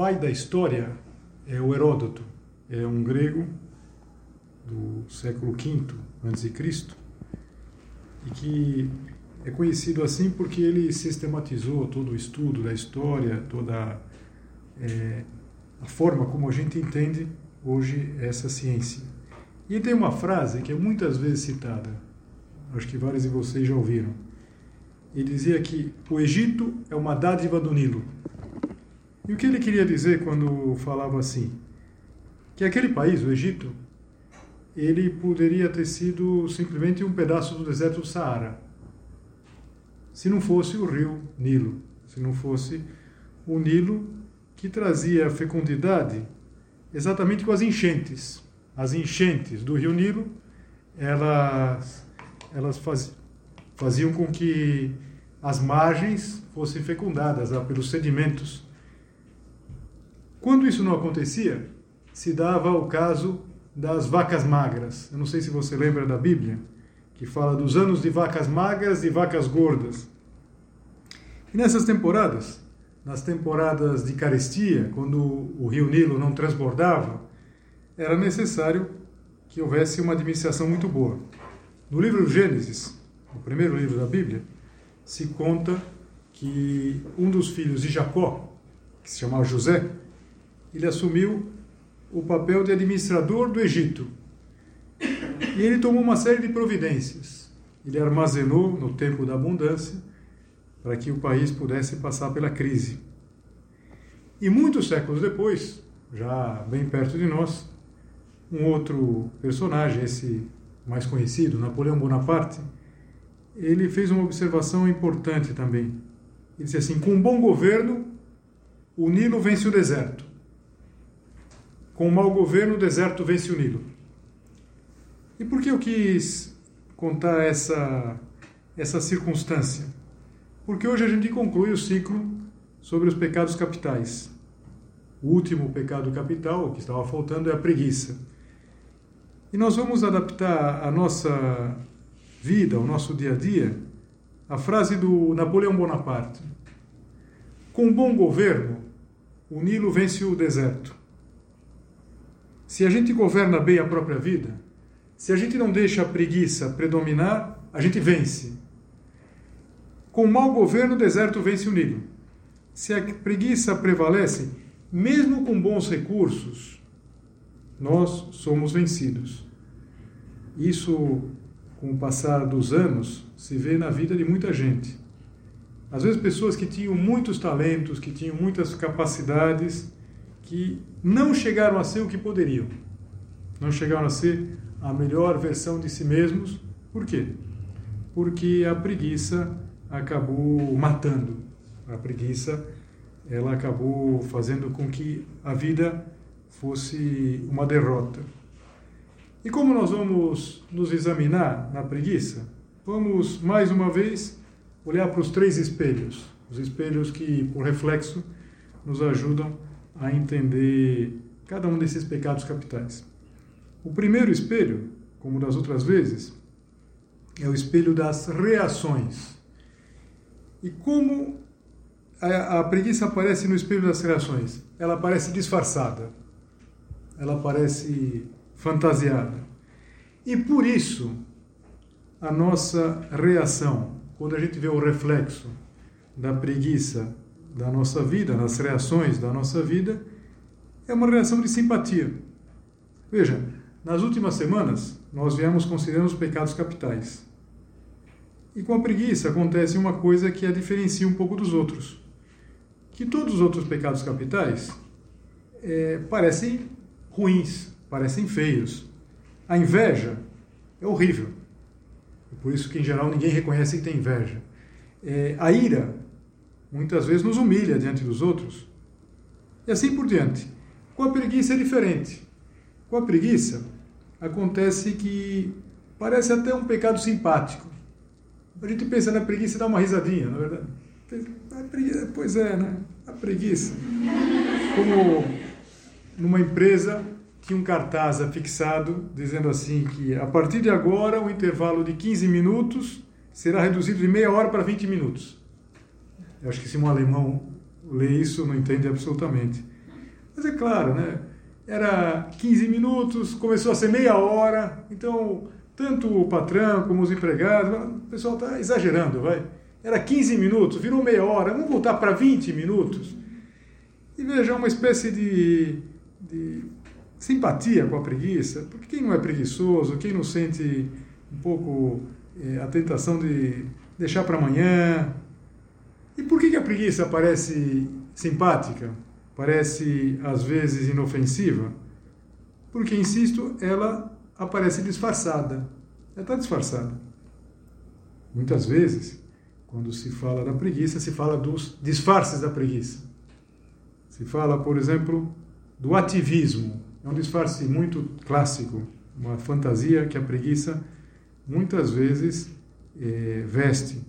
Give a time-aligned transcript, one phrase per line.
[0.00, 0.96] Pai da história
[1.46, 2.22] é o Heródoto,
[2.70, 3.46] é um grego
[4.66, 6.50] do século V a.C.
[8.24, 8.90] e que
[9.44, 14.00] é conhecido assim porque ele sistematizou todo o estudo da história, toda
[14.80, 15.22] é,
[15.82, 17.28] a forma como a gente entende
[17.62, 19.02] hoje essa ciência.
[19.68, 21.90] E tem uma frase que é muitas vezes citada,
[22.72, 24.14] acho que vários de vocês já ouviram.
[25.14, 28.02] Ele dizia que o Egito é uma dádiva do Nilo.
[29.30, 31.52] E o que ele queria dizer quando falava assim?
[32.56, 33.70] Que aquele país, o Egito,
[34.76, 38.60] ele poderia ter sido simplesmente um pedaço do deserto do Saara,
[40.12, 42.82] se não fosse o rio Nilo, se não fosse
[43.46, 44.04] o Nilo
[44.56, 46.26] que trazia fecundidade
[46.92, 48.42] exatamente com as enchentes.
[48.76, 50.26] As enchentes do rio Nilo,
[50.98, 52.04] elas,
[52.52, 53.14] elas faz,
[53.76, 54.90] faziam com que
[55.40, 58.68] as margens fossem fecundadas ah, pelos sedimentos
[60.40, 61.68] quando isso não acontecia,
[62.12, 63.40] se dava o caso
[63.74, 65.10] das vacas magras.
[65.12, 66.58] Eu não sei se você lembra da Bíblia,
[67.14, 70.08] que fala dos anos de vacas magras e vacas gordas.
[71.52, 72.60] E nessas temporadas,
[73.04, 75.18] nas temporadas de carestia, quando
[75.58, 77.20] o rio Nilo não transbordava,
[77.96, 78.90] era necessário
[79.48, 81.18] que houvesse uma administração muito boa.
[81.90, 82.98] No livro Gênesis,
[83.34, 84.42] o primeiro livro da Bíblia,
[85.04, 85.76] se conta
[86.32, 88.48] que um dos filhos de Jacó,
[89.02, 89.90] que se chamava José,
[90.74, 91.50] ele assumiu
[92.12, 94.06] o papel de administrador do Egito.
[95.56, 97.50] E ele tomou uma série de providências.
[97.84, 99.96] Ele armazenou no tempo da abundância
[100.82, 102.98] para que o país pudesse passar pela crise.
[104.40, 105.82] E muitos séculos depois,
[106.12, 107.68] já bem perto de nós,
[108.50, 110.46] um outro personagem, esse
[110.86, 112.60] mais conhecido, Napoleão Bonaparte,
[113.56, 115.94] ele fez uma observação importante também.
[116.58, 118.06] Ele disse assim: com um bom governo,
[118.96, 120.29] o Nilo vence o deserto.
[122.00, 123.82] Com o mau governo, o deserto vence o Nilo.
[125.38, 126.56] E por que eu quis
[126.96, 128.18] contar essa,
[128.74, 129.84] essa circunstância?
[130.64, 132.26] Porque hoje a gente conclui o ciclo
[132.80, 134.30] sobre os pecados capitais.
[135.22, 138.16] O último pecado capital, o que estava faltando, é a preguiça.
[139.52, 141.76] E nós vamos adaptar a nossa
[142.40, 143.76] vida, o nosso dia a dia,
[144.48, 146.40] a frase do Napoleão Bonaparte:
[147.74, 148.78] Com bom governo,
[149.50, 150.98] o Nilo vence o deserto.
[152.70, 154.54] Se a gente governa bem a própria vida,
[155.16, 158.52] se a gente não deixa a preguiça predominar, a gente vence.
[160.12, 162.00] Com mau governo, o deserto vence o Nilo.
[162.72, 164.52] Se a preguiça prevalece,
[164.92, 166.80] mesmo com bons recursos,
[167.80, 169.44] nós somos vencidos.
[170.56, 171.22] Isso,
[171.80, 174.96] com o passar dos anos, se vê na vida de muita gente.
[175.90, 179.92] Às vezes, pessoas que tinham muitos talentos, que tinham muitas capacidades,
[180.42, 182.66] que não chegaram a ser o que poderiam.
[183.60, 186.60] Não chegaram a ser a melhor versão de si mesmos.
[186.92, 187.26] Por quê?
[188.14, 189.56] Porque a preguiça
[189.90, 191.36] acabou matando.
[191.86, 192.66] A preguiça
[193.30, 196.04] ela acabou fazendo com que a vida
[196.48, 198.20] fosse uma derrota.
[199.44, 202.48] E como nós vamos nos examinar na preguiça?
[202.84, 204.38] Vamos mais uma vez
[204.84, 208.24] olhar para os três espelhos, os espelhos que, por reflexo,
[208.84, 209.56] nos ajudam
[210.00, 213.04] a entender cada um desses pecados capitais.
[213.84, 216.32] O primeiro espelho, como das outras vezes,
[217.40, 219.38] é o espelho das reações.
[220.62, 221.38] E como
[222.20, 224.62] a, a preguiça aparece no espelho das reações?
[224.78, 226.10] Ela aparece disfarçada,
[227.18, 229.38] ela aparece fantasiada.
[230.24, 231.14] E por isso,
[232.20, 235.48] a nossa reação, quando a gente vê o reflexo
[236.16, 237.14] da preguiça
[237.54, 240.02] da nossa vida, nas reações da nossa vida,
[240.86, 242.12] é uma reação de simpatia.
[243.10, 243.42] Veja,
[243.84, 247.24] nas últimas semanas nós viemos considerando os pecados capitais.
[248.54, 252.00] E com a preguiça acontece uma coisa que a diferencia um pouco dos outros.
[252.92, 254.70] Que todos os outros pecados capitais
[255.62, 256.68] é, parecem
[257.10, 258.88] ruins, parecem feios.
[259.48, 260.18] A inveja
[260.80, 261.28] é horrível.
[262.42, 264.40] Por isso que, em geral, ninguém reconhece que tem inveja.
[265.02, 265.94] É, a ira,
[266.70, 268.68] muitas vezes, nos humilha diante dos outros.
[269.66, 270.46] E assim por diante.
[270.94, 272.26] Com a preguiça é diferente.
[272.88, 273.64] Com a preguiça,
[274.20, 275.54] acontece que
[275.98, 277.66] parece até um pecado simpático.
[278.60, 280.66] A gente pensa na preguiça e dá uma risadinha, na verdade.
[281.70, 282.76] Preguiça, pois é, né?
[283.06, 283.74] A preguiça.
[284.76, 285.24] Como
[286.18, 287.02] numa empresa
[287.40, 292.28] tinha um cartaz afixado dizendo assim que a partir de agora o intervalo de 15
[292.28, 293.02] minutos
[293.32, 295.39] será reduzido de meia hora para 20 minutos.
[296.42, 297.42] Eu acho que se um alemão
[297.90, 299.64] lê isso não entende absolutamente.
[300.34, 301.18] Mas é claro, né?
[301.66, 307.94] Era 15 minutos, começou a ser meia hora, então tanto o patrão como os empregados,
[307.96, 309.42] o pessoal está exagerando, vai.
[309.82, 313.14] Era 15 minutos, virou meia hora, vamos voltar para 20 minutos.
[314.18, 315.78] E veja, uma espécie de,
[316.20, 316.64] de
[317.18, 320.90] simpatia com a preguiça, porque quem não é preguiçoso, quem não sente
[321.32, 322.00] um pouco
[322.42, 323.64] é, a tentação de
[323.98, 325.14] deixar para amanhã.
[326.20, 328.92] E por que, a preguiça parece simpática?
[329.34, 331.72] Parece às vezes inofensiva?
[332.70, 335.66] Porque, insisto, ela aparece disfarçada.
[336.14, 336.92] Ela está disfarçada.
[338.34, 339.18] Muitas vezes,
[339.66, 343.02] quando se fala da preguiça, se fala dos disfarces da preguiça.
[344.10, 345.34] Se fala, por exemplo,
[345.78, 346.82] do ativismo.
[347.02, 348.82] É um disfarce muito clássico,
[349.16, 350.84] uma fantasia que a preguiça
[351.48, 352.50] muitas vezes
[353.00, 354.02] é, veste.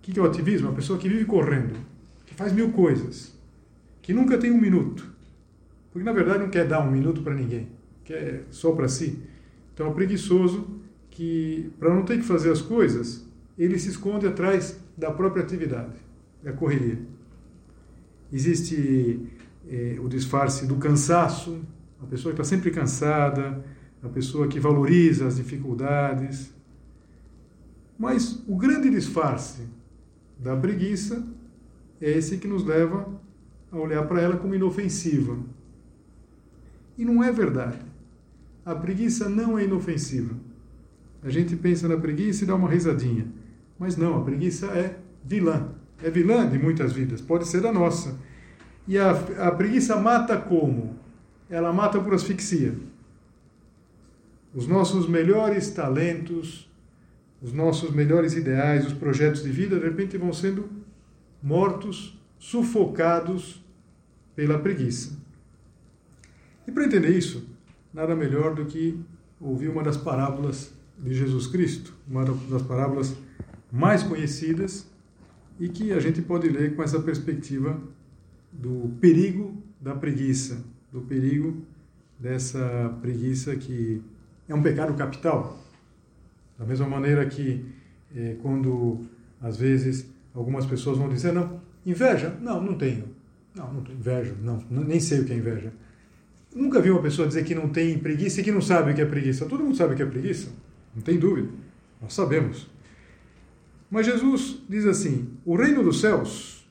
[0.00, 0.70] O que é o ativismo?
[0.70, 1.74] A pessoa que vive correndo,
[2.24, 3.38] que faz mil coisas,
[4.00, 5.06] que nunca tem um minuto.
[5.92, 7.68] Porque na verdade não quer dar um minuto para ninguém,
[8.02, 9.22] quer só para si.
[9.74, 10.80] Então é preguiçoso
[11.10, 15.96] que, para não ter que fazer as coisas, ele se esconde atrás da própria atividade,
[16.42, 16.98] da correria.
[18.32, 19.28] Existe
[19.68, 21.60] é, o disfarce do cansaço,
[22.02, 23.62] a pessoa que está sempre cansada,
[24.02, 26.54] a pessoa que valoriza as dificuldades.
[27.98, 29.68] Mas o grande disfarce
[30.42, 31.24] da preguiça
[32.00, 33.06] é esse que nos leva
[33.70, 35.36] a olhar para ela como inofensiva.
[36.96, 37.78] E não é verdade.
[38.64, 40.34] A preguiça não é inofensiva.
[41.22, 43.26] A gente pensa na preguiça e dá uma risadinha.
[43.78, 45.68] Mas não, a preguiça é vilã.
[46.02, 48.18] É vilã de muitas vidas, pode ser da nossa.
[48.88, 50.98] E a, a preguiça mata como?
[51.50, 52.74] ela mata por asfixia.
[54.54, 56.69] Os nossos melhores talentos,
[57.42, 60.68] os nossos melhores ideais, os projetos de vida, de repente vão sendo
[61.42, 63.64] mortos, sufocados
[64.34, 65.18] pela preguiça.
[66.66, 67.48] E para entender isso,
[67.92, 68.98] nada melhor do que
[69.40, 73.16] ouvir uma das parábolas de Jesus Cristo, uma das parábolas
[73.72, 74.86] mais conhecidas
[75.58, 77.80] e que a gente pode ler com essa perspectiva
[78.52, 80.62] do perigo da preguiça,
[80.92, 81.62] do perigo
[82.18, 84.02] dessa preguiça que
[84.48, 85.58] é um pecado capital.
[86.60, 87.64] Da mesma maneira que
[88.14, 89.06] eh, quando
[89.40, 92.36] às vezes algumas pessoas vão dizer não, inveja?
[92.38, 93.08] Não, não tenho.
[93.54, 95.72] Não, não tenho inveja, não, nem sei o que é inveja.
[96.54, 99.00] Nunca vi uma pessoa dizer que não tem preguiça e que não sabe o que
[99.00, 99.46] é preguiça.
[99.46, 100.50] Todo mundo sabe o que é preguiça,
[100.94, 101.48] não tem dúvida.
[101.98, 102.68] Nós sabemos.
[103.90, 106.68] Mas Jesus diz assim: o reino dos céus,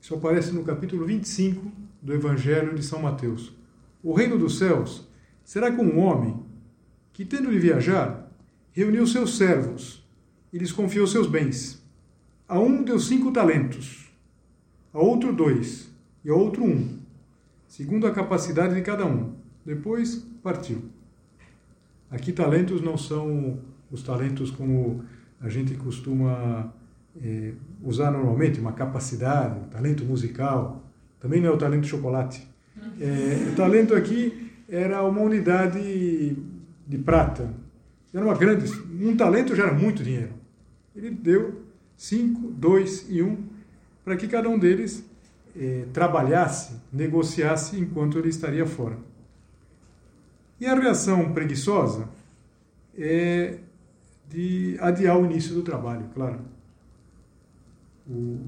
[0.00, 3.54] isso aparece no capítulo 25 do Evangelho de São Mateus.
[4.02, 5.06] O reino dos céus
[5.44, 6.42] será como um homem
[7.12, 8.21] que, tendo de viajar,
[8.72, 10.02] reuniu seus servos
[10.52, 11.82] e lhes confiou seus bens.
[12.48, 14.10] A um deu cinco talentos,
[14.92, 15.90] a outro dois
[16.24, 16.98] e a outro um,
[17.66, 19.32] segundo a capacidade de cada um.
[19.64, 20.82] Depois partiu.
[22.10, 23.58] Aqui talentos não são
[23.90, 25.04] os talentos como
[25.40, 26.72] a gente costuma
[27.22, 27.52] é,
[27.82, 30.84] usar normalmente, uma capacidade, um talento musical,
[31.20, 32.46] também não é o talento de chocolate.
[33.00, 36.36] É, o talento aqui era uma unidade
[36.86, 37.61] de prata.
[38.12, 38.70] Era uma grande.
[39.00, 40.32] Um talento já era muito dinheiro.
[40.94, 41.62] Ele deu
[41.96, 43.44] cinco, dois e um,
[44.04, 45.04] para que cada um deles
[45.56, 48.98] é, trabalhasse, negociasse enquanto ele estaria fora.
[50.60, 52.08] E a reação preguiçosa
[52.96, 53.58] é
[54.28, 56.40] de adiar o início do trabalho, claro.
[58.08, 58.40] O,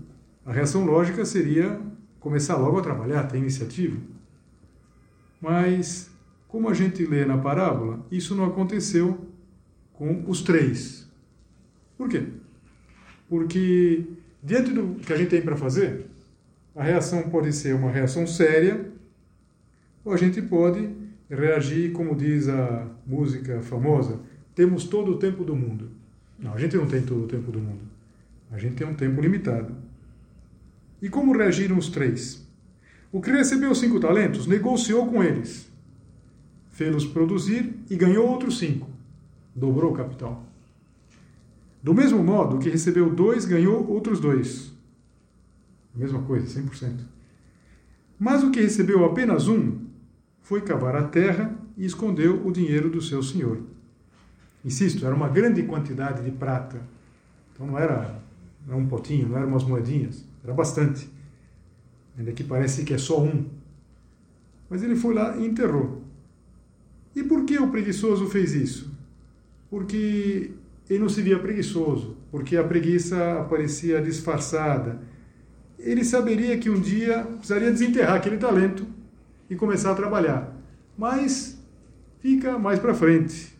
[0.44, 1.80] a reação lógica seria
[2.20, 3.98] começar logo a trabalhar, ter iniciativa.
[5.40, 6.10] Mas,
[6.48, 9.26] como a gente lê na parábola, isso não aconteceu
[9.94, 11.08] com os três.
[11.96, 12.24] Por quê?
[13.28, 14.04] Porque,
[14.42, 16.06] diante do que a gente tem para fazer,
[16.74, 18.92] a reação pode ser uma reação séria,
[20.04, 20.90] ou a gente pode
[21.30, 24.20] reagir, como diz a música famosa,
[24.54, 25.90] temos todo o tempo do mundo.
[26.38, 27.82] Não, a gente não tem todo o tempo do mundo.
[28.50, 29.74] A gente tem um tempo limitado.
[31.00, 32.46] E como reagiram os três?
[33.10, 35.70] O que recebeu cinco talentos negociou com eles,
[36.70, 38.93] fê-los produzir e ganhou outros cinco.
[39.54, 40.44] Dobrou o capital.
[41.82, 44.72] Do mesmo modo, o que recebeu dois ganhou outros dois.
[45.94, 47.00] Mesma coisa, 100%.
[48.18, 49.80] Mas o que recebeu apenas um
[50.40, 53.60] foi cavar a terra e escondeu o dinheiro do seu senhor.
[54.64, 56.80] Insisto, era uma grande quantidade de prata.
[57.52, 58.18] Então não era,
[58.66, 61.08] era um potinho, não eram umas moedinhas, era bastante.
[62.16, 63.46] Ainda que parece que é só um.
[64.70, 66.02] Mas ele foi lá e enterrou.
[67.14, 68.93] E por que o preguiçoso fez isso?
[69.74, 70.52] Porque
[70.88, 75.00] ele não se via preguiçoso, porque a preguiça aparecia disfarçada.
[75.76, 78.86] Ele saberia que um dia precisaria desenterrar aquele talento
[79.50, 80.56] e começar a trabalhar.
[80.96, 81.58] Mas
[82.20, 83.52] fica mais para frente.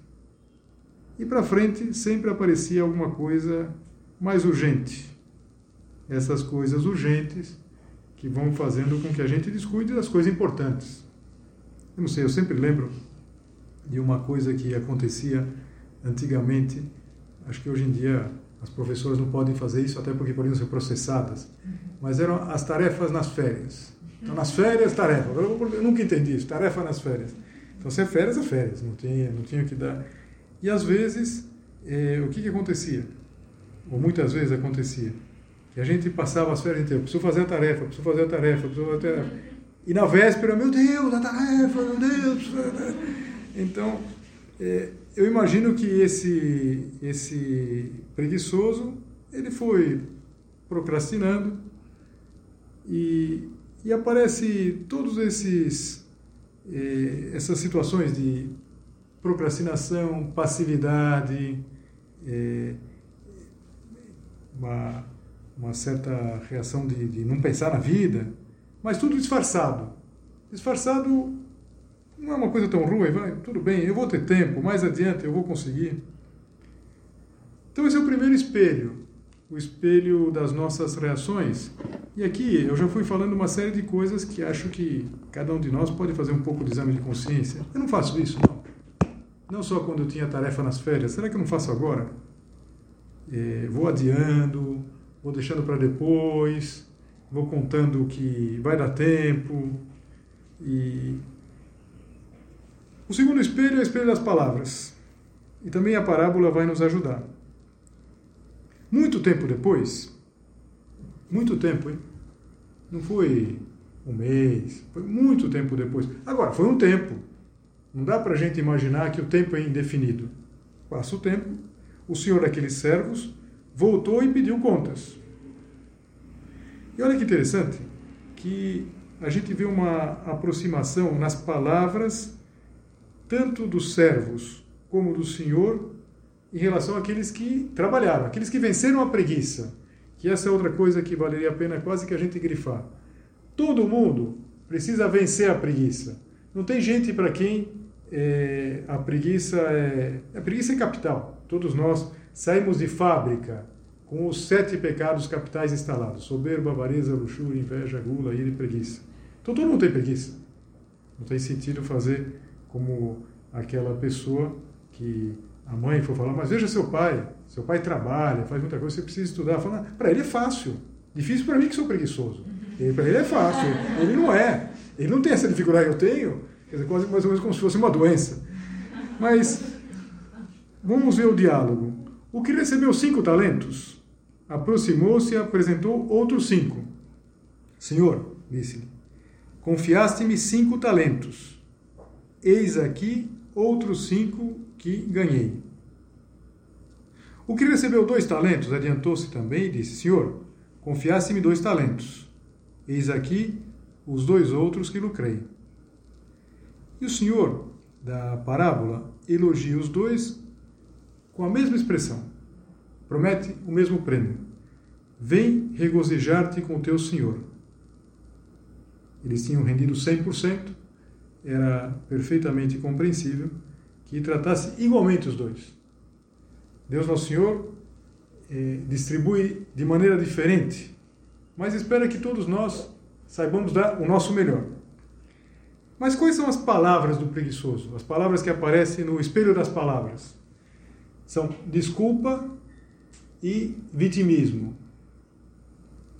[1.19, 3.75] E para frente sempre aparecia alguma coisa
[4.21, 5.11] mais urgente.
[6.09, 7.59] Essas coisas urgentes
[8.19, 11.05] que vão fazendo com que a gente descuide das coisas importantes.
[11.97, 12.89] Eu não sei, eu sempre lembro
[13.85, 15.45] de uma coisa que acontecia
[16.05, 16.83] antigamente.
[17.49, 18.31] Acho que hoje em dia
[18.63, 21.49] as professoras não podem fazer isso, até porque poderiam ser processadas.
[22.01, 23.93] Mas eram as tarefas nas férias.
[24.23, 25.29] Então, nas férias, tarefa.
[25.31, 27.35] Eu nunca entendi isso, tarefa nas férias.
[27.79, 30.03] Então, se é férias, é férias, não tinha, não tinha que dar.
[30.63, 31.45] E às vezes,
[31.87, 33.05] eh, o que, que acontecia?
[33.91, 35.13] Ou muitas vezes acontecia,
[35.75, 38.61] que a gente passava as férias inteiras, preciso fazer a tarefa, preciso fazer a tarefa,
[38.63, 39.31] preciso fazer a tarefa.
[39.87, 42.51] E na véspera, meu Deus, a tarefa, meu Deus.
[43.55, 44.01] Então,
[44.59, 48.95] eh, eu imagino que esse, esse preguiçoso,
[49.33, 50.01] ele foi
[50.69, 51.59] procrastinando
[52.87, 53.49] e
[53.85, 56.05] e aparece todos esses
[56.73, 58.49] eh, essas situações de
[59.21, 61.63] procrastinação, passividade,
[62.27, 62.75] eh,
[64.59, 65.05] uma,
[65.59, 68.33] uma certa reação de, de não pensar na vida,
[68.83, 69.93] mas tudo disfarçado.
[70.51, 71.35] Disfarçado
[72.25, 75.25] não é uma coisa tão ruim, vai, tudo bem, eu vou ter tempo, mais adiante
[75.25, 76.03] eu vou conseguir.
[77.73, 79.05] Então esse é o primeiro espelho
[79.51, 81.71] o espelho das nossas reações.
[82.17, 85.61] E aqui eu já fui falando uma série de coisas que acho que cada um
[85.61, 87.61] de nós pode fazer um pouco de exame de consciência.
[87.73, 88.65] Eu não faço isso, não.
[89.51, 91.13] Não só quando eu tinha tarefa nas férias.
[91.13, 92.09] Será que eu não faço agora?
[93.31, 94.85] É, vou adiando,
[95.23, 96.89] vou deixando para depois,
[97.31, 99.71] vou contando que vai dar tempo.
[100.61, 101.17] E
[103.09, 104.95] o segundo espelho é o espelho das palavras.
[105.63, 107.23] E também a parábola vai nos ajudar.
[108.91, 110.15] Muito tempo depois,
[111.31, 111.99] muito tempo, hein?
[112.91, 113.59] Não foi
[114.07, 116.09] um mês, foi muito tempo depois.
[116.25, 117.15] Agora, foi um tempo.
[117.93, 120.29] Não dá para a gente imaginar que o tempo é indefinido.
[120.89, 121.49] Passa o tempo,
[122.07, 123.35] o senhor daqueles servos
[123.75, 125.17] voltou e pediu contas.
[126.97, 127.79] E olha que interessante,
[128.37, 128.87] que
[129.21, 132.39] a gente vê uma aproximação nas palavras,
[133.29, 135.95] tanto dos servos como do senhor,
[136.53, 139.75] em relação àqueles que trabalharam, aqueles que venceram a preguiça.
[140.19, 142.87] Que essa é outra coisa que valeria a pena quase que a gente grifar.
[143.57, 144.39] Todo mundo
[144.69, 146.23] precisa vencer a preguiça.
[146.55, 147.69] Não tem gente para quem
[148.11, 150.21] é, a preguiça é.
[150.35, 151.43] A preguiça é capital.
[151.49, 153.67] Todos nós saímos de fábrica
[154.07, 159.03] com os sete pecados capitais instalados: soberba, avareza, luxúria, inveja, gula, ira e preguiça.
[159.43, 160.39] Então todo mundo tem preguiça.
[161.19, 162.41] Não tem sentido fazer
[162.75, 164.57] como aquela pessoa
[164.91, 165.33] que
[165.65, 169.03] a mãe for falar, mas veja seu pai, seu pai trabalha, faz muita coisa, você
[169.03, 169.61] precisa estudar.
[169.97, 170.75] Para ele é fácil.
[171.15, 172.45] Difícil para mim que sou preguiçoso.
[172.97, 173.69] Para ele é fácil.
[174.03, 174.71] Ele não é.
[174.99, 177.55] Ele não tem essa dificuldade que eu tenho, quer dizer, quase mais ou menos como
[177.55, 178.43] se fosse uma doença.
[179.21, 179.63] Mas
[180.83, 181.95] vamos ver o diálogo.
[182.33, 184.03] O que recebeu cinco talentos
[184.49, 186.83] aproximou-se e apresentou outros cinco.
[187.79, 188.89] Senhor, disse-lhe,
[189.61, 191.54] confiaste-me cinco talentos.
[192.45, 195.63] Eis aqui outros cinco que ganhei.
[197.47, 200.41] O que recebeu dois talentos adiantou-se também e disse: Senhor,
[200.83, 202.31] confiaste-me dois talentos.
[202.87, 203.59] Eis aqui
[204.07, 205.43] os dois outros que lucrei.
[207.01, 207.71] E o Senhor,
[208.03, 210.39] da parábola, elogia os dois
[211.33, 212.25] com a mesma expressão.
[213.09, 214.37] Promete o mesmo prêmio.
[215.19, 217.39] Vem regozijar-te com o teu Senhor.
[219.25, 220.84] Eles tinham rendido 100%,
[221.45, 223.51] era perfeitamente compreensível
[224.07, 225.73] que tratasse igualmente os dois.
[226.89, 227.73] Deus Nosso Senhor
[228.51, 230.95] eh, distribui de maneira diferente,
[231.57, 232.89] mas espera que todos nós
[233.27, 234.65] saibamos dar o nosso melhor.
[235.99, 237.95] Mas quais são as palavras do preguiçoso?
[237.95, 240.35] As palavras que aparecem no espelho das palavras
[241.27, 242.49] são desculpa
[243.43, 244.77] e vitimismo.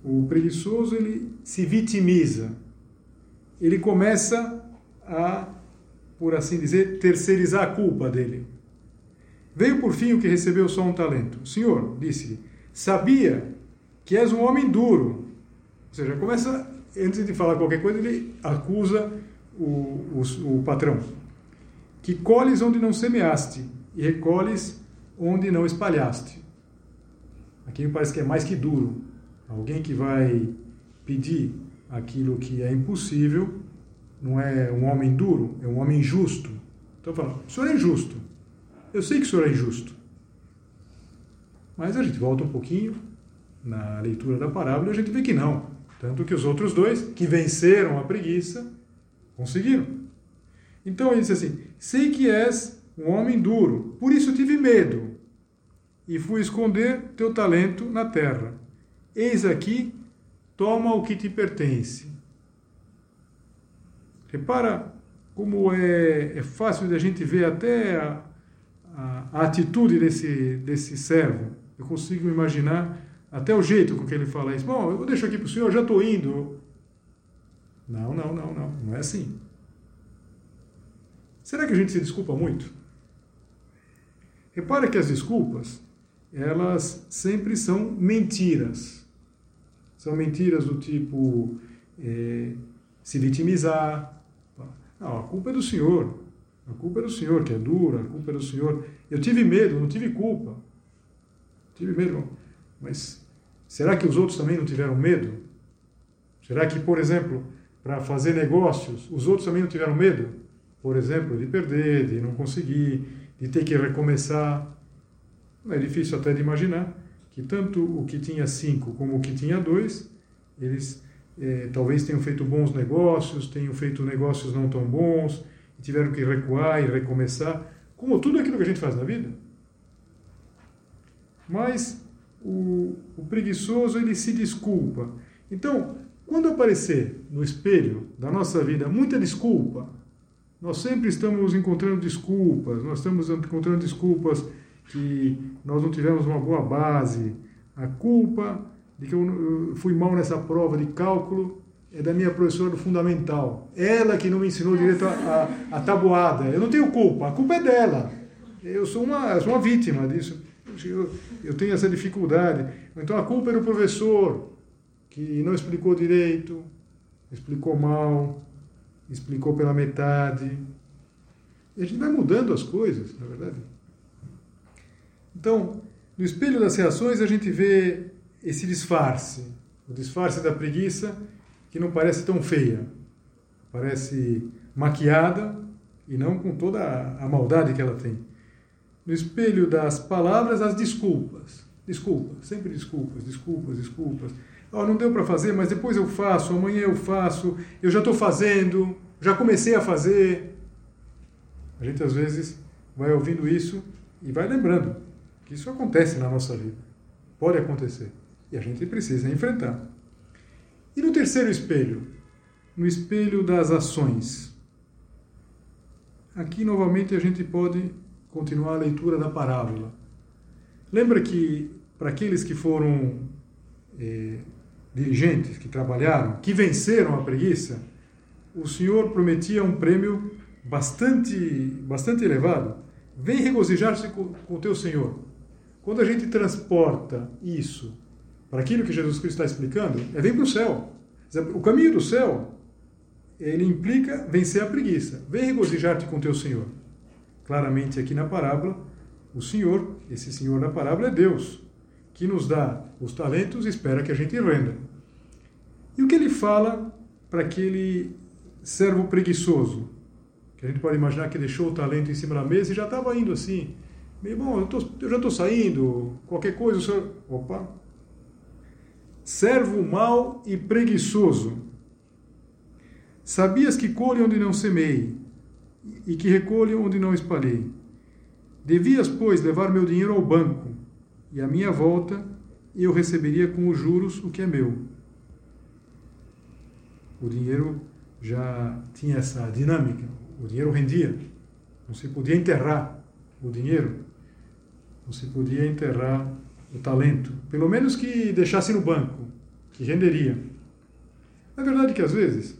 [0.03, 2.51] O preguiçoso ele se vitimiza.
[3.59, 4.54] Ele começa
[5.07, 5.47] a,
[6.17, 8.45] por assim dizer, terceirizar a culpa dele.
[9.55, 11.47] Veio por fim o que recebeu só um talento.
[11.47, 12.39] Senhor, disse-lhe,
[12.73, 13.55] sabia
[14.03, 15.25] que és um homem duro.
[15.89, 19.11] Ou seja, começa, antes de falar qualquer coisa, ele acusa
[19.57, 20.99] o, o, o patrão.
[22.01, 23.63] Que colhes onde não semeaste
[23.95, 24.81] e recolhes
[25.17, 26.43] onde não espalhaste.
[27.65, 29.01] Aqui me parece que é mais que duro.
[29.47, 30.49] Alguém que vai
[31.05, 31.53] pedir
[31.89, 33.64] aquilo que é impossível
[34.25, 36.49] não é um homem duro, é um homem justo.
[36.99, 38.15] Então fala, o senhor é injusto.
[38.91, 39.93] Eu sei que o senhor é injusto.
[41.77, 42.95] Mas a gente volta um pouquinho
[43.63, 45.67] na leitura da parábola e a gente vê que não.
[46.01, 48.73] Tanto que os outros dois, que venceram a preguiça,
[49.37, 49.85] conseguiram.
[50.83, 55.11] Então ele disse assim: Sei que és um homem duro, por isso tive medo
[56.07, 58.55] e fui esconder teu talento na terra.
[59.15, 59.93] Eis aqui,
[60.57, 62.14] toma o que te pertence.
[64.35, 64.93] Repara
[65.33, 68.21] como é, é fácil de a gente ver até a,
[68.93, 71.55] a, a atitude desse, desse servo.
[71.79, 73.01] Eu consigo imaginar
[73.31, 74.65] até o jeito com que ele fala isso.
[74.65, 76.59] Bom, eu deixo aqui para o senhor, já estou indo.
[77.87, 78.71] Não, não, não, não.
[78.85, 79.39] Não é assim.
[81.41, 82.73] Será que a gente se desculpa muito?
[84.51, 85.81] Repara que as desculpas,
[86.33, 89.05] elas sempre são mentiras.
[89.97, 91.57] São mentiras do tipo
[91.99, 92.53] é,
[93.03, 94.14] se vitimizar.
[94.99, 96.19] Não, a culpa é do senhor.
[96.69, 98.85] A culpa é do senhor, que é dura, a culpa é do senhor.
[99.09, 100.55] Eu tive medo, não tive culpa.
[101.75, 102.27] Tive medo.
[102.81, 103.25] Mas
[103.67, 105.33] será que os outros também não tiveram medo?
[106.41, 107.43] Será que, por exemplo,
[107.83, 110.29] para fazer negócios, os outros também não tiveram medo?
[110.81, 113.07] Por exemplo, de perder, de não conseguir,
[113.39, 114.75] de ter que recomeçar.
[115.69, 116.95] É difícil até de imaginar
[117.31, 120.09] que tanto o que tinha cinco como o que tinha dois,
[120.59, 121.03] eles
[121.39, 125.43] eh, talvez tenham feito bons negócios, tenham feito negócios não tão bons,
[125.81, 129.29] tiveram que recuar e recomeçar, como tudo aquilo que a gente faz na vida.
[131.47, 132.01] Mas
[132.41, 135.09] o, o preguiçoso ele se desculpa.
[135.51, 139.89] Então, quando aparecer no espelho da nossa vida muita desculpa,
[140.61, 144.43] nós sempre estamos encontrando desculpas, nós estamos encontrando desculpas
[144.87, 147.35] que nós não tivemos uma boa base,
[147.75, 148.65] a culpa
[148.97, 151.61] de que eu fui mal nessa prova de cálculo
[151.93, 153.69] é da minha professora do fundamental.
[153.75, 155.09] Ela que não me ensinou direito a,
[155.71, 156.45] a, a tabuada.
[156.45, 158.11] Eu não tenho culpa, a culpa é dela.
[158.63, 160.41] Eu sou uma, eu sou uma vítima disso.
[160.83, 161.09] Eu,
[161.43, 162.69] eu tenho essa dificuldade.
[162.97, 164.49] Então a culpa é do professor,
[165.09, 166.63] que não explicou direito,
[167.31, 168.41] explicou mal,
[169.09, 170.57] explicou pela metade.
[171.77, 173.55] E a gente vai mudando as coisas, na verdade.
[175.35, 175.81] Então,
[176.17, 178.07] no espelho das reações, a gente vê
[178.45, 179.43] esse disfarce
[179.87, 181.15] o disfarce da preguiça
[181.69, 182.85] que não parece tão feia.
[183.71, 185.55] Parece maquiada
[186.07, 186.81] e não com toda
[187.19, 188.17] a maldade que ela tem.
[189.05, 191.65] No espelho das palavras, as desculpas.
[191.85, 194.31] Desculpas, sempre desculpas, desculpas, desculpas.
[194.71, 198.13] Oh, não deu para fazer, mas depois eu faço, amanhã eu faço, eu já estou
[198.13, 200.57] fazendo, já comecei a fazer.
[201.79, 202.57] A gente às vezes
[202.97, 203.83] vai ouvindo isso
[204.21, 204.95] e vai lembrando
[205.45, 206.77] que isso acontece na nossa vida.
[207.37, 208.11] Pode acontecer.
[208.57, 209.87] A gente precisa enfrentar.
[210.95, 212.07] E no terceiro espelho?
[212.75, 214.55] No espelho das ações.
[216.35, 217.91] Aqui novamente a gente pode
[218.31, 219.93] continuar a leitura da parábola.
[220.91, 223.19] Lembra que para aqueles que foram
[223.99, 224.39] é,
[224.93, 227.81] dirigentes, que trabalharam, que venceram a preguiça,
[228.53, 230.31] o Senhor prometia um prêmio
[230.63, 231.37] bastante,
[231.81, 232.77] bastante elevado.
[233.17, 235.19] Vem regozijar-se com o teu Senhor.
[235.81, 237.97] Quando a gente transporta isso
[238.55, 240.89] para aquilo que Jesus Cristo está explicando, é vem para o céu.
[241.53, 242.53] O caminho do céu,
[243.37, 245.25] ele implica vencer a preguiça.
[245.29, 246.65] Vem regozijar-te com teu Senhor.
[247.43, 248.79] Claramente aqui na parábola,
[249.33, 251.61] o Senhor, esse Senhor da parábola é Deus,
[252.13, 254.73] que nos dá os talentos e espera que a gente renda.
[255.97, 256.97] E o que ele fala
[257.29, 258.15] para aquele
[258.63, 259.89] servo preguiçoso?
[260.55, 262.85] Que a gente pode imaginar que deixou o talento em cima da mesa e já
[262.85, 263.75] estava indo assim.
[264.23, 267.11] Meu irmão, eu, tô, eu já estou saindo, qualquer coisa, o senhor.
[267.27, 267.74] Opa,
[269.25, 271.57] servo mau e preguiçoso.
[273.23, 275.17] Sabias que colhe onde não semei,
[276.05, 277.69] e que recolhe onde não espalhei.
[278.63, 280.69] Devias, pois, levar meu dinheiro ao banco,
[281.33, 282.25] e à minha volta
[282.75, 284.73] eu receberia com os juros o que é meu.
[287.21, 287.81] o dinheiro
[288.21, 290.07] já tinha essa dinâmica.
[290.41, 291.15] O dinheiro rendia.
[291.87, 293.03] Não se podia enterrar
[293.41, 294.05] o dinheiro.
[295.05, 296.31] Não se podia enterrar
[296.73, 297.31] o talento.
[297.49, 299.25] Pelo menos que deixasse no banco,
[299.73, 300.37] que renderia.
[301.55, 302.57] Na verdade que às vezes,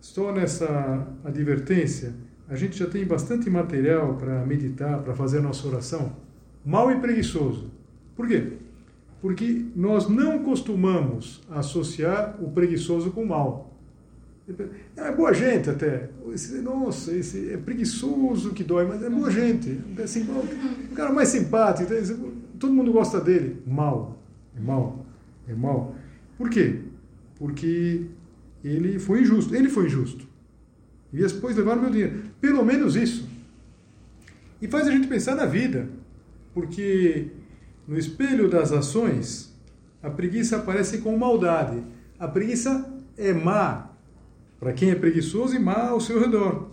[0.00, 2.14] só nessa advertência,
[2.48, 6.16] a gente já tem bastante material para meditar, para fazer a nossa oração.
[6.64, 7.70] Mal e preguiçoso.
[8.16, 8.52] Por quê?
[9.20, 13.72] Porque nós não costumamos associar o preguiçoso com o mal.
[14.96, 16.10] É boa gente até.
[16.32, 19.80] Esse, nossa, esse é preguiçoso que dói, mas é boa gente.
[20.02, 20.26] Assim,
[20.90, 21.92] o cara mais simpático,
[22.62, 23.60] todo mundo gosta dele.
[23.66, 24.22] Mal.
[24.56, 25.04] É mal.
[25.48, 25.94] É mal.
[26.38, 26.80] Por quê?
[27.34, 28.06] Porque
[28.64, 29.54] ele foi injusto.
[29.54, 30.26] Ele foi injusto.
[31.12, 32.22] E depois levaram meu dinheiro.
[32.40, 33.28] Pelo menos isso.
[34.60, 35.88] E faz a gente pensar na vida.
[36.54, 37.32] Porque
[37.86, 39.52] no espelho das ações,
[40.00, 41.82] a preguiça aparece com maldade.
[42.18, 43.90] A preguiça é má
[44.60, 46.70] para quem é preguiçoso e má ao seu redor.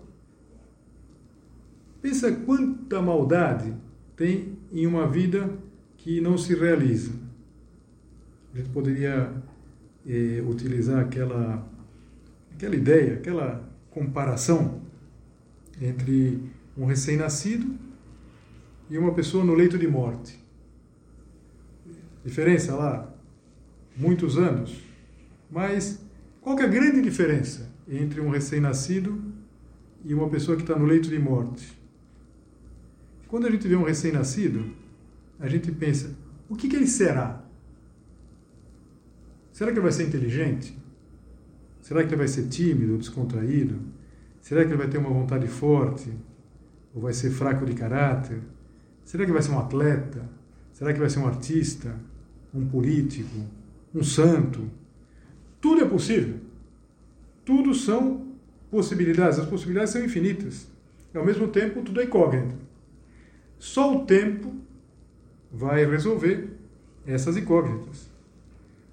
[1.99, 3.73] Pensa quanta maldade
[4.15, 5.57] tem em uma vida
[5.99, 7.11] que não se realiza.
[8.53, 9.31] A gente poderia
[10.07, 11.67] eh, utilizar aquela,
[12.53, 14.81] aquela ideia, aquela comparação
[15.81, 16.41] entre
[16.77, 17.75] um recém-nascido
[18.89, 20.39] e uma pessoa no leito de morte.
[22.23, 23.13] Diferença lá,
[23.95, 24.81] muitos anos.
[25.51, 26.01] Mas
[26.41, 29.21] qual é a grande diferença entre um recém-nascido
[30.05, 31.77] e uma pessoa que está no leito de morte?
[33.27, 34.78] Quando a gente vê um recém-nascido,
[35.39, 36.15] a gente pensa:
[36.49, 37.43] o que, que ele será?
[39.51, 40.77] Será que ele vai ser inteligente?
[41.81, 43.79] Será que ele vai ser tímido, descontraído?
[44.41, 46.11] Será que ele vai ter uma vontade forte?
[46.93, 48.41] Ou vai ser fraco de caráter?
[49.03, 50.29] Será que vai ser um atleta?
[50.71, 51.95] Será que vai ser um artista?
[52.53, 53.45] Um político?
[53.93, 54.69] Um santo?
[55.59, 56.37] Tudo é possível.
[57.43, 58.27] Tudo são
[58.71, 59.39] possibilidades.
[59.39, 60.67] As possibilidades são infinitas.
[61.13, 62.55] E, ao mesmo tempo, tudo é incógnito.
[63.57, 64.53] Só o tempo
[65.51, 66.49] vai resolver
[67.05, 68.09] essas incógnitas.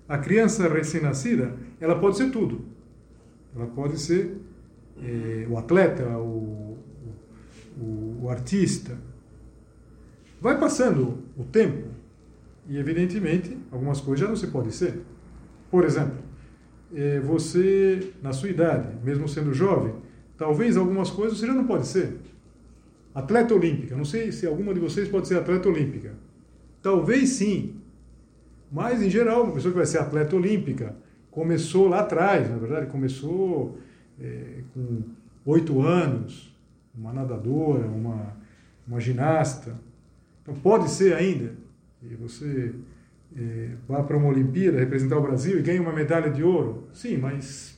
[0.09, 2.65] A criança recém-nascida, ela pode ser tudo.
[3.55, 4.37] Ela pode ser
[5.03, 6.79] é, o atleta, o,
[7.79, 8.97] o, o artista.
[10.41, 11.89] Vai passando o tempo
[12.69, 15.03] e, evidentemente, algumas coisas já não se pode ser.
[15.71, 16.19] Por exemplo,
[16.95, 19.95] é, você, na sua idade, mesmo sendo jovem,
[20.37, 22.17] talvez algumas coisas você já não pode ser.
[23.15, 26.15] Atleta olímpica, não sei se alguma de vocês pode ser atleta olímpica.
[26.87, 27.75] Talvez sim,
[28.71, 30.95] mas em geral, uma pessoa que vai ser atleta olímpica
[31.33, 33.77] começou lá atrás, na verdade, começou
[34.21, 35.03] é, com
[35.47, 36.57] oito anos,
[36.97, 38.37] uma nadadora, uma,
[38.87, 39.77] uma ginasta.
[40.41, 41.55] Então pode ser ainda,
[42.05, 42.73] e você
[43.37, 46.87] é, vá para uma Olimpíada representar o Brasil e ganhe uma medalha de ouro.
[46.93, 47.77] Sim, mas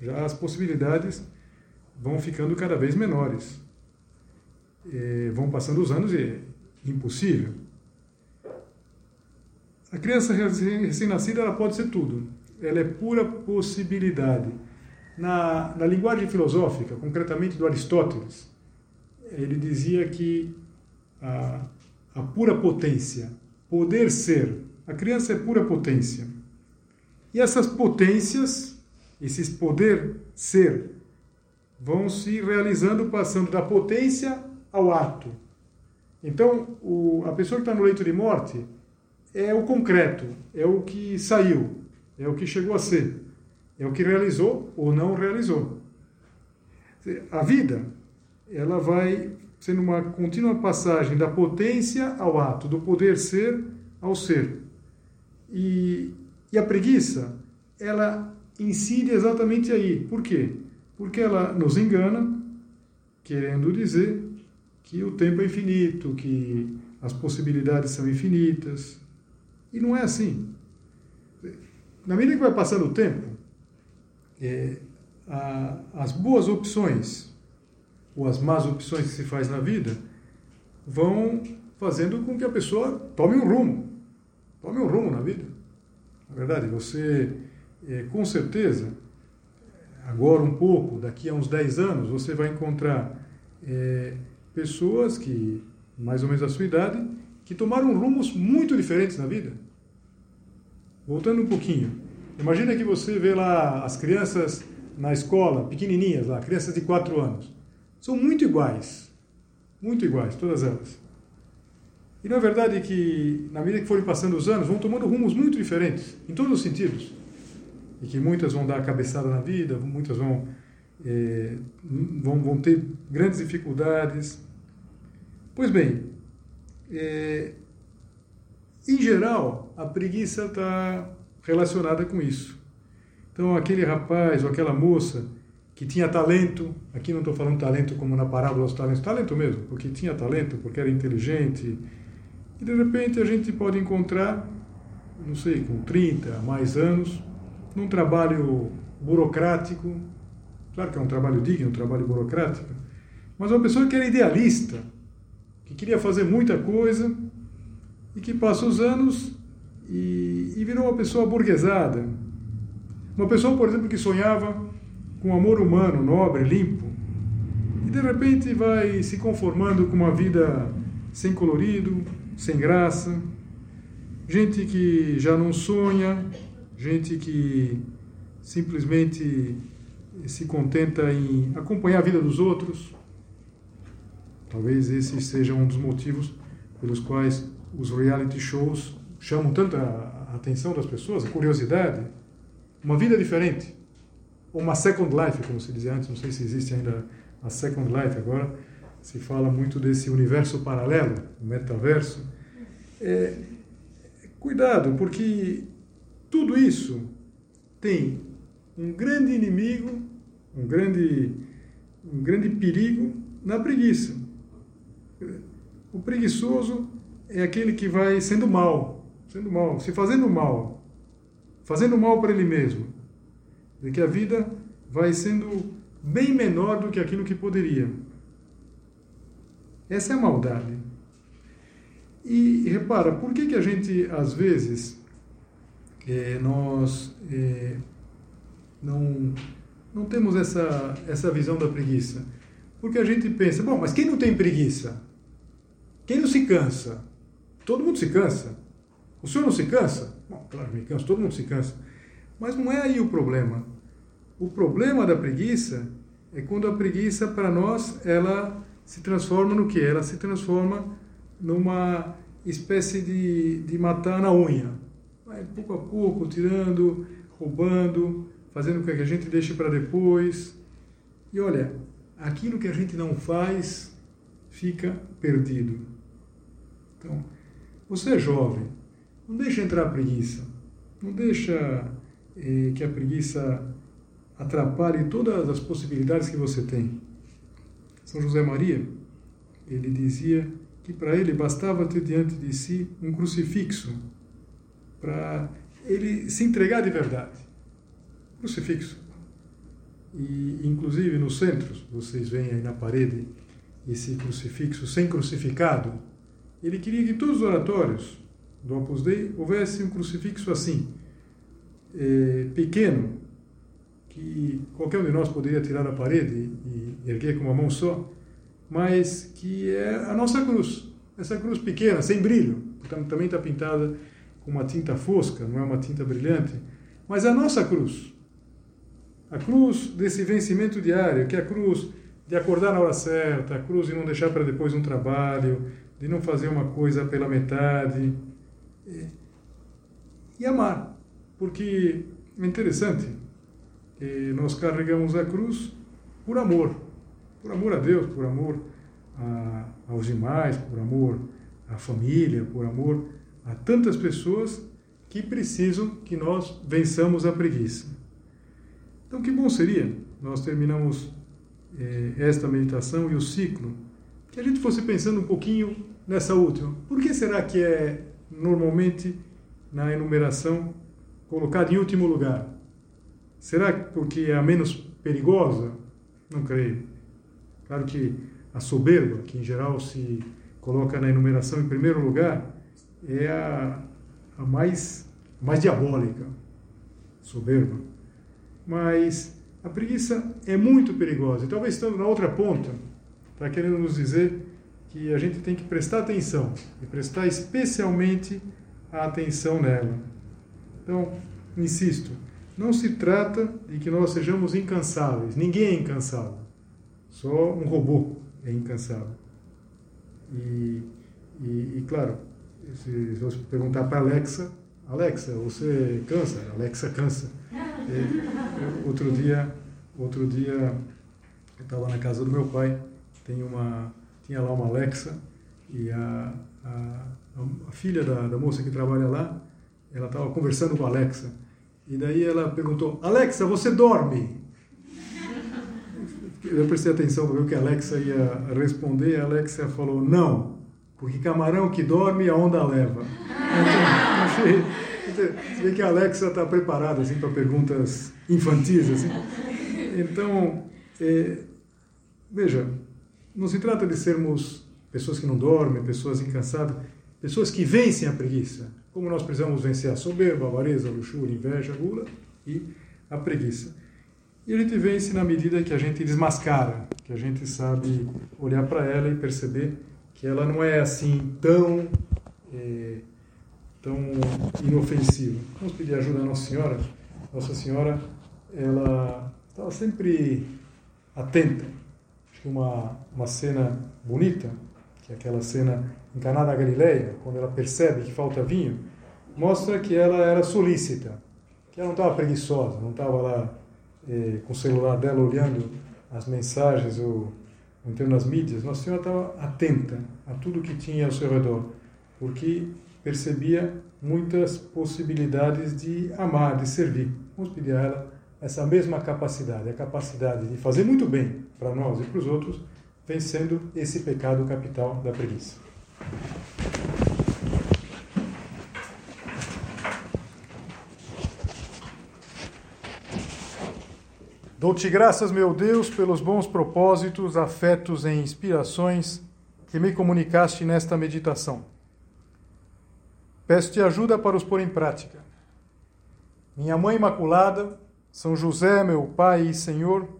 [0.00, 1.22] já as possibilidades
[2.00, 3.60] vão ficando cada vez menores.
[4.90, 6.40] É, vão passando os anos e é
[6.86, 7.52] impossível.
[9.92, 12.28] A criança recém-nascida ela pode ser tudo.
[12.62, 14.50] Ela é pura possibilidade.
[15.18, 18.48] Na, na linguagem filosófica, concretamente do Aristóteles,
[19.32, 20.54] ele dizia que
[21.20, 21.62] a,
[22.14, 23.30] a pura potência,
[23.68, 26.26] poder ser, a criança é pura potência.
[27.34, 28.78] E essas potências,
[29.20, 30.90] esses poder ser,
[31.78, 35.28] vão se realizando passando da potência ao ato.
[36.22, 38.64] Então, o, a pessoa que está no leito de morte
[39.34, 41.82] é o concreto, é o que saiu,
[42.18, 43.16] é o que chegou a ser,
[43.78, 45.78] é o que realizou ou não realizou.
[47.30, 47.84] A vida,
[48.50, 53.62] ela vai sendo uma contínua passagem da potência ao ato, do poder ser
[54.00, 54.58] ao ser.
[55.52, 56.12] E,
[56.52, 57.38] e a preguiça,
[57.78, 60.00] ela incide exatamente aí.
[60.00, 60.52] Por quê?
[60.96, 62.38] Porque ela nos engana,
[63.22, 64.22] querendo dizer
[64.82, 69.00] que o tempo é infinito, que as possibilidades são infinitas.
[69.72, 70.54] E não é assim.
[72.06, 73.28] Na medida que vai passando o tempo,
[74.40, 74.76] é,
[75.28, 77.32] a, as boas opções
[78.16, 79.96] ou as más opções que se faz na vida
[80.86, 81.42] vão
[81.78, 83.88] fazendo com que a pessoa tome um rumo.
[84.60, 85.44] Tome um rumo na vida.
[86.28, 87.32] Na verdade, você,
[87.88, 88.92] é, com certeza,
[90.06, 93.16] agora um pouco, daqui a uns 10 anos, você vai encontrar
[93.66, 94.14] é,
[94.54, 95.62] pessoas que,
[95.98, 97.08] mais ou menos a sua idade,
[97.50, 99.50] que tomaram rumos muito diferentes na vida.
[101.04, 102.00] Voltando um pouquinho,
[102.38, 104.62] imagina que você vê lá as crianças
[104.96, 107.52] na escola, pequenininhas lá, crianças de 4 anos.
[108.00, 109.10] São muito iguais,
[109.82, 110.96] muito iguais, todas elas.
[112.22, 115.34] E não é verdade que, na medida que forem passando os anos, vão tomando rumos
[115.34, 117.12] muito diferentes, em todos os sentidos.
[118.00, 120.46] e que muitas vão dar cabeçada na vida, muitas vão,
[121.04, 124.38] é, vão, vão ter grandes dificuldades.
[125.52, 126.10] Pois bem,
[126.90, 127.52] é,
[128.88, 131.08] em geral, a preguiça está
[131.42, 132.58] relacionada com isso.
[133.32, 135.24] Então, aquele rapaz ou aquela moça
[135.74, 139.62] que tinha talento, aqui não estou falando talento como na parábola dos talentos, talento mesmo,
[139.62, 141.78] porque tinha talento, porque era inteligente,
[142.60, 144.46] e de repente a gente pode encontrar,
[145.26, 147.22] não sei, com 30, mais anos,
[147.74, 149.96] num trabalho burocrático,
[150.74, 152.68] claro que é um trabalho digno, um trabalho burocrático,
[153.38, 154.82] mas uma pessoa que era idealista,
[155.70, 157.14] que queria fazer muita coisa
[158.16, 159.32] e que passa os anos
[159.88, 162.04] e, e virou uma pessoa burguesada.
[163.16, 164.68] Uma pessoa, por exemplo, que sonhava
[165.22, 166.86] com amor humano, nobre, limpo,
[167.86, 170.72] e de repente vai se conformando com uma vida
[171.12, 172.02] sem colorido,
[172.36, 173.20] sem graça,
[174.28, 176.24] gente que já não sonha,
[176.76, 177.80] gente que
[178.42, 179.54] simplesmente
[180.26, 182.94] se contenta em acompanhar a vida dos outros.
[184.50, 186.34] Talvez esse seja um dos motivos
[186.80, 187.46] pelos quais
[187.78, 189.78] os reality shows chamam tanta
[190.34, 192.04] atenção das pessoas, a curiosidade,
[192.82, 193.74] uma vida diferente,
[194.52, 197.06] uma second life, como se dizia antes, não sei se existe ainda
[197.42, 198.54] a second life agora,
[199.00, 202.26] se fala muito desse universo paralelo, o metaverso.
[203.00, 203.34] É,
[204.38, 205.64] cuidado, porque
[206.30, 207.08] tudo isso
[207.80, 208.20] tem
[208.76, 210.02] um grande inimigo,
[210.56, 211.34] um grande,
[212.04, 214.19] um grande perigo na preguiça.
[215.92, 216.88] O preguiçoso
[217.28, 220.84] é aquele que vai sendo mal, sendo mal, se fazendo mal,
[221.64, 222.86] fazendo mal para ele mesmo,
[223.82, 224.50] de que a vida
[224.90, 227.90] vai sendo bem menor do que aquilo que poderia.
[229.88, 230.78] Essa é a maldade.
[232.24, 235.00] E repara, por que, que a gente, às vezes,
[236.06, 237.76] é, nós é,
[238.82, 239.34] não,
[239.94, 242.24] não temos essa, essa visão da preguiça?
[242.80, 245.02] Porque a gente pensa, bom, mas quem não tem preguiça?
[246.10, 247.04] Quem não se cansa?
[247.64, 248.58] Todo mundo se cansa.
[249.22, 250.18] O senhor não se cansa?
[250.28, 251.76] Bom, claro, me canso, todo mundo se cansa.
[252.40, 253.64] Mas não é aí o problema.
[254.36, 255.88] O problema da preguiça
[256.34, 259.80] é quando a preguiça, para nós, ela se transforma no que?
[259.80, 260.84] Ela se transforma
[261.40, 264.72] numa espécie de, de matar na unha.
[265.24, 267.06] Vai pouco a pouco, tirando,
[267.38, 270.58] roubando, fazendo com que a gente deixe para depois.
[271.32, 271.72] E olha,
[272.18, 273.96] aquilo que a gente não faz
[274.48, 275.99] fica perdido.
[277.00, 277.24] Então,
[277.88, 278.68] você é jovem,
[279.26, 280.46] não deixa entrar a preguiça,
[281.02, 281.90] não deixa
[282.36, 283.74] eh, que a preguiça
[284.38, 287.00] atrapalhe todas as possibilidades que você tem.
[288.04, 288.86] São José Maria,
[289.66, 290.46] ele dizia
[290.82, 293.94] que para ele bastava ter diante de si um crucifixo
[295.00, 295.48] para
[295.84, 297.38] ele se entregar de verdade.
[298.40, 298.98] Crucifixo.
[300.14, 303.26] E, inclusive, nos centros, vocês veem aí na parede
[303.88, 305.92] esse crucifixo sem crucificado.
[306.62, 308.18] Ele queria que todos os oratórios
[308.62, 310.88] do Opus Dei houvesse um crucifixo assim,
[311.94, 313.18] é, pequeno,
[314.08, 318.10] que qualquer um de nós poderia tirar da parede e erguer com uma mão só,
[318.68, 320.88] mas que é a nossa cruz.
[321.16, 322.62] Essa cruz pequena, sem brilho,
[323.08, 323.96] também está pintada
[324.44, 326.54] com uma tinta fosca, não é uma tinta brilhante,
[327.08, 328.12] mas é a nossa cruz.
[329.30, 331.88] A cruz desse vencimento diário, que é a cruz
[332.26, 335.66] de acordar na hora certa, a cruz de não deixar para depois um trabalho,
[336.00, 338.12] de não fazer uma coisa pela metade.
[340.38, 340.98] E, amar.
[341.38, 342.06] Porque
[342.38, 343.06] é interessante,
[344.34, 345.72] nós carregamos a cruz
[346.24, 346.74] por amor.
[347.42, 348.58] Por amor a Deus, por amor
[349.18, 351.20] a, aos demais, por amor
[351.68, 353.06] à família, por amor
[353.44, 354.62] a tantas pessoas
[355.08, 357.86] que precisam que nós vençamos a preguiça.
[359.06, 361.10] Então, que bom seria nós terminamos
[361.78, 363.74] eh, esta meditação e o ciclo,
[364.30, 366.74] que a gente fosse pensando um pouquinho nessa última.
[366.88, 369.18] Por que será que é normalmente
[369.72, 370.74] na enumeração
[371.28, 372.48] colocada em último lugar?
[373.38, 375.72] Será porque é a menos perigosa?
[376.30, 376.84] Não creio.
[377.66, 378.14] Claro que
[378.52, 380.22] a soberba, que em geral se
[380.60, 382.54] coloca na enumeração em primeiro lugar,
[383.08, 383.82] é a,
[384.38, 385.08] a mais,
[385.40, 386.26] mais diabólica.
[387.22, 387.76] Soberba.
[388.66, 391.44] Mas a preguiça é muito perigosa.
[391.44, 392.70] E talvez estando na outra ponta,
[393.40, 394.46] está querendo nos dizer
[394.90, 398.40] que a gente tem que prestar atenção e prestar especialmente
[398.92, 399.98] a atenção nela.
[400.82, 401.14] Então,
[401.56, 402.10] insisto,
[402.58, 405.36] não se trata de que nós sejamos incansáveis.
[405.36, 406.38] Ninguém é incansável.
[407.08, 409.16] Só um robô é incansável.
[410.30, 410.82] E,
[411.40, 412.18] e, e claro,
[412.74, 414.52] se você perguntar para Alexa,
[414.86, 416.46] Alexa, você cansa?
[416.54, 417.30] Alexa cansa.
[417.52, 419.50] E, outro dia,
[419.98, 420.52] outro dia,
[421.58, 422.78] eu estava na casa do meu pai,
[423.30, 423.94] tem uma,
[424.26, 425.16] tinha lá uma Alexa
[425.72, 426.32] e a,
[426.64, 427.06] a,
[427.68, 429.40] a filha da, da moça que trabalha lá,
[429.94, 431.32] ela estava conversando com a Alexa.
[431.86, 434.40] E daí ela perguntou: Alexa, você dorme?
[436.42, 439.20] Eu prestei atenção para ver o que a Alexa ia responder.
[439.20, 440.58] A Alexa falou: Não,
[440.98, 443.04] porque camarão que dorme a onda leva.
[445.06, 448.88] Você vê que a Alexa está preparada assim, para perguntas infantis.
[448.90, 449.10] Assim.
[449.98, 450.64] Então,
[451.00, 451.38] é,
[452.30, 452.66] veja,
[453.34, 456.76] não se trata de sermos pessoas que não dormem, pessoas incansadas,
[457.20, 458.72] pessoas que vencem a preguiça.
[458.92, 462.04] Como nós precisamos vencer a soberba, a avareza, a luxúria, a inveja, a gula
[462.46, 462.62] e
[463.08, 463.74] a preguiça.
[464.46, 468.66] E a gente vence na medida que a gente desmascara, que a gente sabe olhar
[468.66, 469.74] para ela e perceber
[470.14, 471.88] que ela não é assim tão,
[472.52, 472.96] é,
[473.80, 473.96] tão
[474.64, 475.38] inofensiva.
[475.60, 476.80] Vamos pedir ajuda à Nossa Senhora.
[477.32, 478.00] Nossa Senhora,
[478.54, 480.44] ela estava sempre
[481.14, 481.64] atenta.
[482.40, 484.48] Que uma, uma cena bonita,
[485.02, 488.78] que é aquela cena em Caná da Galileia, quando ela percebe que falta vinho,
[489.36, 491.20] mostra que ela era solícita,
[491.70, 493.54] que ela não estava preguiçosa, não estava lá
[494.08, 495.70] eh, com o celular dela olhando
[496.10, 497.32] as mensagens ou
[497.86, 498.64] entrando nas mídias.
[498.64, 501.66] Nossa Senhora estava atenta a tudo que tinha ao seu redor,
[502.18, 502.68] porque
[503.02, 507.10] percebia muitas possibilidades de amar, de servir.
[507.36, 512.00] Vamos pedir a ela essa mesma capacidade, a capacidade de fazer muito bem para nós
[512.00, 512.58] e para os outros,
[513.06, 515.56] vencendo esse pecado capital da preguiça.
[524.58, 529.22] Dou-te graças, meu Deus, pelos bons propósitos, afetos e inspirações
[529.68, 531.64] que me comunicaste nesta meditação.
[533.46, 535.18] Peço-te ajuda para os pôr em prática.
[536.56, 537.78] Minha Mãe Imaculada,
[538.12, 540.19] São José, meu Pai e Senhor,